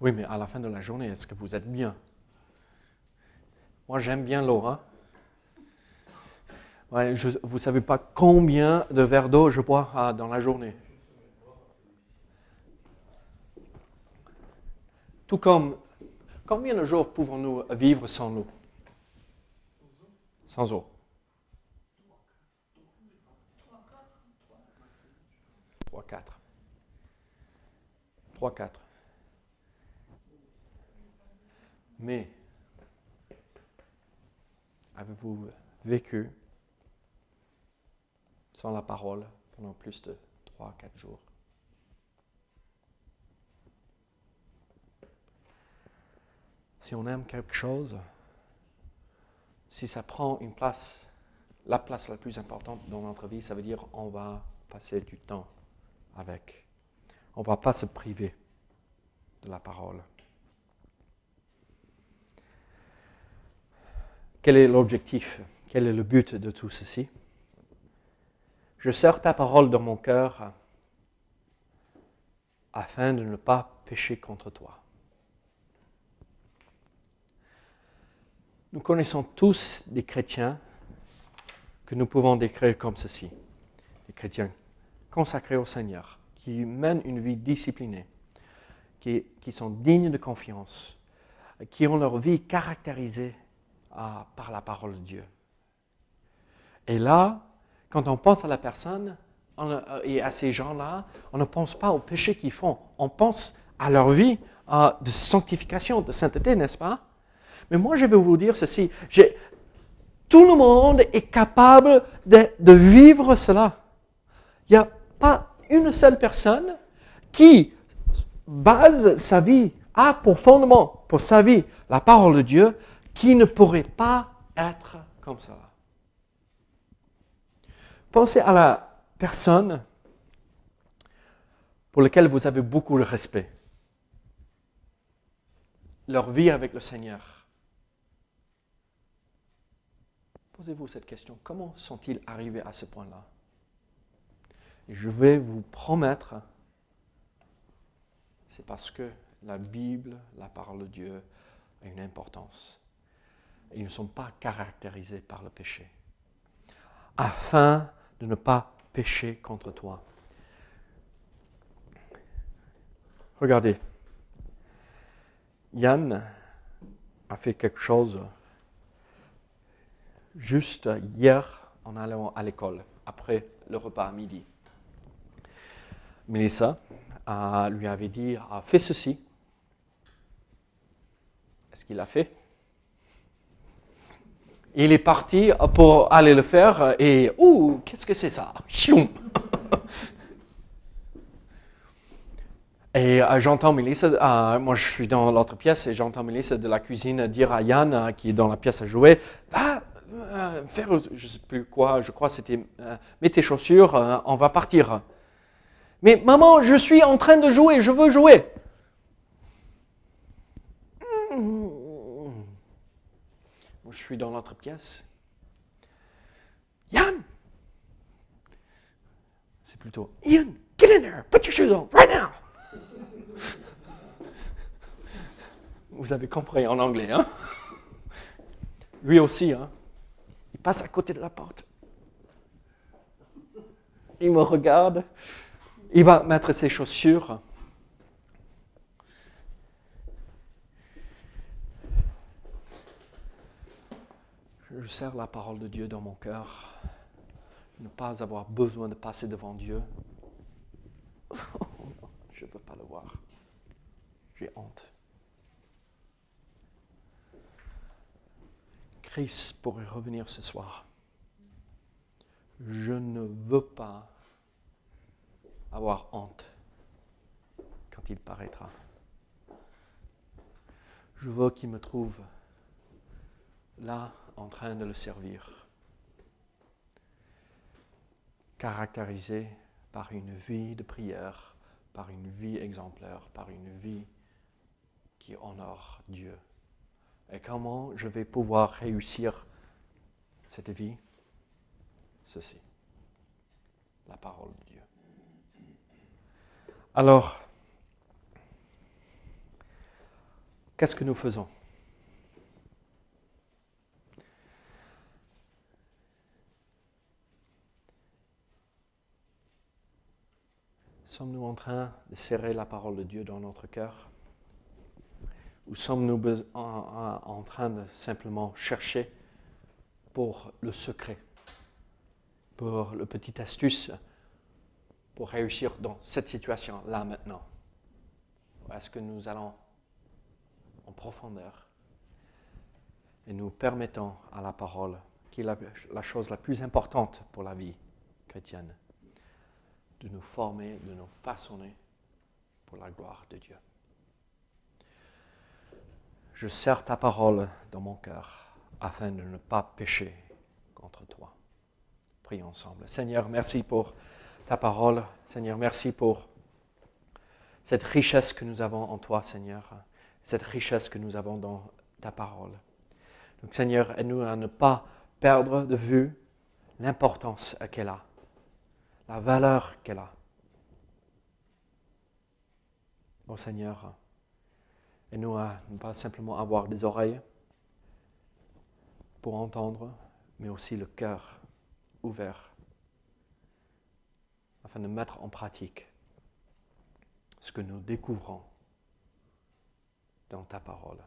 Oui, 0.00 0.12
mais 0.12 0.24
à 0.24 0.36
la 0.36 0.46
fin 0.46 0.60
de 0.60 0.68
la 0.68 0.82
journée, 0.82 1.06
est-ce 1.06 1.26
que 1.26 1.34
vous 1.34 1.54
êtes 1.54 1.70
bien? 1.72 1.96
Moi, 3.88 4.00
j'aime 4.00 4.22
bien 4.22 4.42
l'eau. 4.42 4.66
Hein 4.66 4.80
vous 6.90 6.98
ne 6.98 7.58
savez 7.58 7.80
pas 7.80 7.98
combien 7.98 8.86
de 8.90 9.02
verres 9.02 9.28
d'eau 9.28 9.48
je 9.48 9.60
bois 9.60 9.92
ah, 9.94 10.12
dans 10.12 10.26
la 10.26 10.40
journée. 10.40 10.74
Tout 15.28 15.38
comme, 15.38 15.76
combien 16.46 16.74
de 16.74 16.82
jours 16.84 17.12
pouvons-nous 17.12 17.62
vivre 17.70 18.08
sans 18.08 18.30
l'eau? 18.30 18.46
Sans 20.48 20.72
eau. 20.72 20.84
3, 25.86 26.02
4. 26.02 26.38
3, 28.34 28.54
4. 28.54 28.80
Mais, 32.00 32.28
avez-vous 34.96 35.46
vécu 35.84 36.28
sans 38.60 38.72
la 38.72 38.82
parole 38.82 39.24
pendant 39.56 39.72
plus 39.72 40.02
de 40.02 40.16
3, 40.44 40.74
4 40.78 40.98
jours 40.98 41.20
si 46.90 46.94
on 46.96 47.06
aime 47.06 47.24
quelque 47.24 47.54
chose, 47.54 47.96
si 49.68 49.86
ça 49.86 50.02
prend 50.02 50.38
une 50.40 50.52
place, 50.52 51.00
la 51.66 51.78
place 51.78 52.08
la 52.08 52.16
plus 52.16 52.36
importante 52.38 52.80
dans 52.88 53.02
notre 53.02 53.28
vie, 53.28 53.40
ça 53.40 53.54
veut 53.54 53.62
dire 53.62 53.86
on 53.92 54.08
va 54.08 54.44
passer 54.68 55.00
du 55.00 55.16
temps 55.16 55.46
avec. 56.16 56.66
On 57.36 57.42
ne 57.42 57.46
va 57.46 57.56
pas 57.56 57.72
se 57.72 57.86
priver 57.86 58.34
de 59.42 59.48
la 59.48 59.60
parole. 59.60 60.02
Quel 64.42 64.56
est 64.56 64.66
l'objectif? 64.66 65.40
Quel 65.68 65.86
est 65.86 65.92
le 65.92 66.02
but 66.02 66.34
de 66.34 66.50
tout 66.50 66.70
ceci? 66.70 67.08
Je 68.80 68.90
sers 68.90 69.20
ta 69.20 69.34
parole 69.34 69.68
dans 69.68 69.80
mon 69.80 69.96
cœur 69.96 70.54
afin 72.72 73.12
de 73.12 73.22
ne 73.22 73.36
pas 73.36 73.82
pécher 73.84 74.16
contre 74.16 74.48
toi. 74.48 74.80
Nous 78.72 78.80
connaissons 78.80 79.22
tous 79.22 79.84
des 79.86 80.02
chrétiens 80.02 80.58
que 81.84 81.94
nous 81.94 82.06
pouvons 82.06 82.36
décrire 82.36 82.78
comme 82.78 82.96
ceci. 82.96 83.28
Des 84.06 84.14
chrétiens 84.14 84.50
consacrés 85.10 85.56
au 85.56 85.66
Seigneur, 85.66 86.18
qui 86.36 86.64
mènent 86.64 87.02
une 87.04 87.18
vie 87.18 87.36
disciplinée, 87.36 88.06
qui, 89.00 89.26
sont 89.50 89.70
dignes 89.70 90.10
de 90.10 90.16
confiance, 90.16 90.98
qui 91.70 91.86
ont 91.86 91.98
leur 91.98 92.16
vie 92.16 92.40
caractérisée 92.40 93.34
par 93.90 94.50
la 94.50 94.62
parole 94.62 94.94
de 94.94 95.04
Dieu. 95.04 95.24
Et 96.86 96.98
là, 96.98 97.49
quand 97.90 98.08
on 98.08 98.16
pense 98.16 98.44
à 98.44 98.48
la 98.48 98.56
personne 98.56 99.16
et 100.04 100.22
à 100.22 100.30
ces 100.30 100.52
gens-là, 100.52 101.04
on 101.32 101.38
ne 101.38 101.44
pense 101.44 101.74
pas 101.74 101.90
au 101.90 101.98
péché 101.98 102.34
qu'ils 102.34 102.52
font, 102.52 102.78
on 102.96 103.08
pense 103.08 103.54
à 103.78 103.90
leur 103.90 104.10
vie 104.10 104.38
ah, 104.66 104.98
de 105.02 105.10
sanctification, 105.10 106.00
de 106.00 106.12
sainteté, 106.12 106.54
n'est-ce 106.54 106.78
pas? 106.78 107.00
Mais 107.70 107.78
moi, 107.78 107.96
je 107.96 108.06
vais 108.06 108.16
vous 108.16 108.36
dire 108.36 108.56
ceci. 108.56 108.90
Tout 110.28 110.46
le 110.46 110.54
monde 110.54 111.00
est 111.12 111.30
capable 111.30 112.04
de, 112.24 112.72
vivre 112.72 113.34
cela. 113.34 113.78
Il 114.68 114.72
n'y 114.74 114.78
a 114.78 114.88
pas 115.18 115.48
une 115.68 115.90
seule 115.90 116.18
personne 116.18 116.76
qui 117.32 117.72
base 118.46 119.16
sa 119.16 119.40
vie, 119.40 119.72
a 119.94 120.14
pour 120.14 120.38
fondement, 120.38 121.04
pour 121.08 121.20
sa 121.20 121.42
vie, 121.42 121.64
la 121.88 122.00
parole 122.00 122.36
de 122.36 122.42
Dieu, 122.42 122.78
qui 123.12 123.34
ne 123.34 123.44
pourrait 123.44 123.82
pas 123.82 124.30
être 124.56 124.98
comme 125.20 125.40
ça. 125.40 125.69
Pensez 128.10 128.40
à 128.40 128.52
la 128.52 129.04
personne 129.18 129.84
pour 131.92 132.02
laquelle 132.02 132.26
vous 132.26 132.46
avez 132.46 132.62
beaucoup 132.62 132.98
de 132.98 133.04
respect. 133.04 133.50
Leur 136.08 136.30
vie 136.30 136.50
avec 136.50 136.72
le 136.72 136.80
Seigneur. 136.80 137.46
Posez-vous 140.52 140.88
cette 140.88 141.06
question. 141.06 141.38
Comment 141.44 141.72
sont-ils 141.76 142.20
arrivés 142.26 142.62
à 142.62 142.72
ce 142.72 142.84
point-là? 142.84 143.24
Je 144.88 145.08
vais 145.08 145.38
vous 145.38 145.62
promettre, 145.62 146.34
c'est 148.48 148.66
parce 148.66 148.90
que 148.90 149.08
la 149.44 149.56
Bible, 149.56 150.18
la 150.36 150.48
parole 150.48 150.80
de 150.80 150.86
Dieu, 150.86 151.22
a 151.82 151.86
une 151.86 152.00
importance. 152.00 152.80
ils 153.74 153.84
ne 153.84 153.88
sont 153.88 154.08
pas 154.08 154.32
caractérisés 154.40 155.20
par 155.20 155.44
le 155.44 155.50
péché. 155.50 155.88
Afin 157.16 157.88
de 158.20 158.26
ne 158.26 158.34
pas 158.34 158.72
pécher 158.92 159.36
contre 159.36 159.72
toi. 159.72 160.02
Regardez, 163.40 163.78
Yann 165.72 166.22
a 167.28 167.36
fait 167.36 167.54
quelque 167.54 167.80
chose 167.80 168.20
juste 170.36 170.88
hier 171.16 171.72
en 171.84 171.96
allant 171.96 172.32
à 172.36 172.42
l'école, 172.42 172.84
après 173.06 173.46
le 173.68 173.78
repas 173.78 174.06
à 174.06 174.12
midi. 174.12 174.44
Melissa 176.28 176.80
lui 177.70 177.86
avait 177.86 178.08
dit 178.08 178.36
a 178.36 178.62
Fais 178.62 178.78
ceci. 178.78 179.18
Est-ce 181.72 181.84
qu'il 181.84 181.96
l'a 181.96 182.06
fait? 182.06 182.39
Il 184.74 184.92
est 184.92 184.98
parti 184.98 185.50
pour 185.74 186.12
aller 186.12 186.34
le 186.34 186.42
faire 186.42 186.94
et 186.98 187.32
Ouh, 187.38 187.80
qu'est-ce 187.84 188.06
que 188.06 188.14
c'est 188.14 188.30
ça? 188.30 188.52
Et 192.92 193.22
euh, 193.22 193.38
j'entends 193.38 193.72
Melissa, 193.72 194.06
euh, 194.06 194.58
moi 194.58 194.74
je 194.74 194.84
suis 194.84 195.06
dans 195.06 195.30
l'autre 195.30 195.54
pièce 195.54 195.86
et 195.86 195.94
j'entends 195.94 196.24
Melissa 196.24 196.56
de 196.56 196.66
la 196.66 196.80
cuisine 196.80 197.28
dire 197.28 197.52
à 197.52 197.62
Yann, 197.62 197.94
euh, 197.94 198.10
qui 198.10 198.30
est 198.30 198.32
dans 198.32 198.48
la 198.48 198.56
pièce 198.56 198.82
à 198.82 198.86
jouer, 198.88 199.20
va, 199.52 199.82
faire, 200.66 200.88
je 201.14 201.24
ne 201.24 201.30
sais 201.30 201.38
plus 201.46 201.64
quoi, 201.64 202.00
je 202.00 202.10
crois 202.10 202.28
c'était, 202.28 202.58
mets 203.22 203.30
tes 203.30 203.42
chaussures, 203.42 204.22
on 204.24 204.34
va 204.34 204.48
partir. 204.48 205.02
Mais 206.02 206.20
maman, 206.24 206.62
je 206.62 206.74
suis 206.74 207.04
en 207.04 207.16
train 207.16 207.36
de 207.36 207.48
jouer, 207.48 207.80
je 207.80 207.92
veux 207.92 208.10
jouer. 208.10 208.44
Je 213.90 213.98
suis 213.98 214.16
dans 214.16 214.30
l'autre 214.30 214.54
pièce. 214.54 215.04
Yann 216.92 217.22
C'est 219.64 219.78
plutôt 219.78 220.12
Yann, 220.24 220.54
get 220.78 220.96
in 220.96 221.00
there, 221.00 221.24
put 221.30 221.44
your 221.44 221.52
shoes 221.52 221.72
on, 221.72 221.88
right 221.92 222.08
now 222.08 222.28
Vous 225.90 226.12
avez 226.12 226.28
compris 226.28 226.66
en 226.66 226.78
anglais, 226.78 227.10
hein? 227.10 227.26
Lui 229.02 229.18
aussi, 229.18 229.52
hein? 229.52 229.70
Passe 230.62 230.82
à 230.82 230.88
côté 230.88 231.12
de 231.12 231.20
la 231.20 231.30
porte. 231.30 231.64
Il 234.20 234.32
me 234.32 234.42
regarde. 234.42 235.04
Il 235.92 236.04
va 236.04 236.22
mettre 236.22 236.52
ses 236.52 236.68
chaussures. 236.68 237.40
Je 244.80 244.86
sers 244.86 245.14
la 245.14 245.26
parole 245.26 245.58
de 245.58 245.68
Dieu 245.68 245.88
dans 245.88 246.00
mon 246.00 246.14
cœur. 246.14 246.80
Ne 247.80 247.88
pas 247.88 248.22
avoir 248.22 248.48
besoin 248.48 248.88
de 248.88 248.94
passer 248.94 249.28
devant 249.28 249.52
Dieu. 249.52 249.82
Je 252.32 252.46
ne 252.46 252.50
veux 252.50 252.60
pas 252.60 252.74
le 252.76 252.84
voir. 252.84 253.14
J'ai 254.36 254.50
honte. 254.56 254.90
Christ 259.02 259.60
pourrait 259.60 259.84
revenir 259.84 260.30
ce 260.30 260.40
soir. 260.40 260.86
Je 262.60 262.94
ne 262.94 263.20
veux 263.20 263.66
pas 263.66 264.10
avoir 265.72 266.08
honte 266.12 266.46
quand 267.90 268.08
il 268.08 268.18
paraîtra. 268.18 268.70
Je 271.16 271.28
veux 271.28 271.50
qu'il 271.50 271.68
me 271.68 271.78
trouve 271.78 272.16
là 273.76 274.10
en 274.40 274.48
train 274.48 274.74
de 274.74 274.84
le 274.84 274.94
servir. 274.94 275.60
caractérisée 278.60 279.48
par 279.90 280.12
une 280.12 280.36
vie 280.36 280.76
de 280.76 280.82
prière, 280.82 281.56
par 281.94 282.10
une 282.10 282.28
vie 282.28 282.58
exemplaire, 282.58 283.22
par 283.32 283.48
une 283.48 283.74
vie 283.78 284.04
qui 285.18 285.34
honore 285.36 286.02
Dieu. 286.08 286.38
Et 287.32 287.40
comment 287.40 287.96
je 287.96 288.06
vais 288.06 288.26
pouvoir 288.26 288.72
réussir 288.72 289.46
cette 290.50 290.68
vie? 290.68 290.94
Ceci, 292.26 292.58
la 294.08 294.18
parole 294.18 294.52
de 294.52 294.64
Dieu. 294.72 294.82
Alors, 296.94 297.40
qu'est-ce 300.76 300.94
que 300.94 301.04
nous 301.04 301.14
faisons? 301.14 301.48
Sommes-nous 311.10 311.44
en 311.44 311.54
train 311.54 311.92
de 312.08 312.14
serrer 312.14 312.54
la 312.54 312.64
parole 312.64 312.94
de 312.94 313.02
Dieu 313.02 313.24
dans 313.24 313.40
notre 313.40 313.66
cœur? 313.66 314.08
Ou 315.66 315.74
sommes-nous 315.74 316.44
en, 316.54 317.42
train 317.42 317.68
de 317.68 317.84
simplement 317.88 318.54
chercher 318.54 319.12
pour 320.14 320.52
le 320.60 320.70
secret, 320.70 321.18
pour 322.56 322.92
le 322.92 323.06
petit 323.06 323.42
astuce, 323.42 323.90
pour 325.16 325.30
réussir 325.30 325.74
dans 325.80 325.98
cette 326.00 326.28
situation 326.28 326.80
là 326.86 327.02
maintenant? 327.02 327.42
Ou 328.68 328.72
est-ce 328.72 328.88
que 328.88 329.00
nous 329.00 329.26
allons 329.26 329.52
en 330.86 330.92
profondeur 330.92 331.66
et 333.26 333.32
nous 333.32 333.50
permettons 333.50 334.12
à 334.30 334.40
la 334.40 334.52
parole, 334.52 334.96
qui 335.32 335.40
est 335.40 335.44
la 335.92 336.02
chose 336.02 336.30
la 336.30 336.36
plus 336.36 336.62
importante 336.62 337.24
pour 337.32 337.42
la 337.42 337.54
vie 337.54 337.74
chrétienne, 338.28 338.72
de 340.00 340.08
nous 340.08 340.20
former, 340.20 340.78
de 340.82 340.94
nous 340.94 341.08
façonner 341.22 341.76
pour 342.66 342.78
la 342.78 342.90
gloire 342.90 343.24
de 343.30 343.36
Dieu. 343.36 343.56
Je 346.34 346.48
serre 346.48 346.84
ta 346.84 346.96
parole 346.96 347.48
dans 347.70 347.80
mon 347.80 347.96
cœur 347.96 348.46
afin 348.80 349.10
de 349.10 349.22
ne 349.22 349.36
pas 349.36 349.74
pécher 349.76 350.14
contre 350.74 351.04
toi. 351.06 351.34
Prions 352.22 352.48
ensemble. 352.48 352.88
Seigneur, 352.88 353.28
merci 353.28 353.62
pour 353.62 353.92
ta 354.46 354.56
parole. 354.56 355.04
Seigneur, 355.26 355.58
merci 355.58 355.92
pour 355.92 356.28
cette 357.62 357.82
richesse 357.82 358.32
que 358.32 358.44
nous 358.44 358.62
avons 358.62 358.84
en 358.84 358.98
toi, 358.98 359.22
Seigneur. 359.22 359.68
Cette 360.22 360.42
richesse 360.42 360.88
que 360.88 360.98
nous 360.98 361.16
avons 361.16 361.36
dans 361.36 361.62
ta 362.00 362.10
parole. 362.10 362.52
Donc, 363.42 363.54
Seigneur, 363.54 363.98
aide-nous 363.98 364.22
à 364.22 364.36
ne 364.36 364.46
pas 364.46 364.86
perdre 365.18 365.64
de 365.64 365.76
vue 365.76 366.16
l'importance 366.78 367.56
qu'elle 367.70 367.88
a 367.88 368.02
la 369.10 369.18
valeur 369.18 369.82
qu'elle 369.82 369.98
a. 369.98 370.14
Ô 373.26 373.36
Seigneur, 373.36 373.96
et 375.10 375.18
nous 375.18 375.36
à 375.36 375.60
ne 375.68 375.78
pas 375.78 375.94
simplement 375.94 376.38
avoir 376.38 376.68
des 376.68 376.84
oreilles 376.84 377.20
pour 379.20 379.34
entendre, 379.34 379.92
mais 380.38 380.48
aussi 380.48 380.76
le 380.76 380.86
cœur 380.86 381.40
ouvert 382.04 382.52
afin 384.62 384.78
de 384.78 384.86
mettre 384.86 385.20
en 385.20 385.28
pratique 385.28 385.88
ce 387.40 387.50
que 387.50 387.62
nous 387.62 387.80
découvrons 387.80 388.42
dans 390.28 390.44
ta 390.44 390.60
parole. 390.60 391.02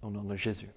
Au 0.00 0.08
nom 0.08 0.24
de 0.24 0.34
Jésus. 0.34 0.70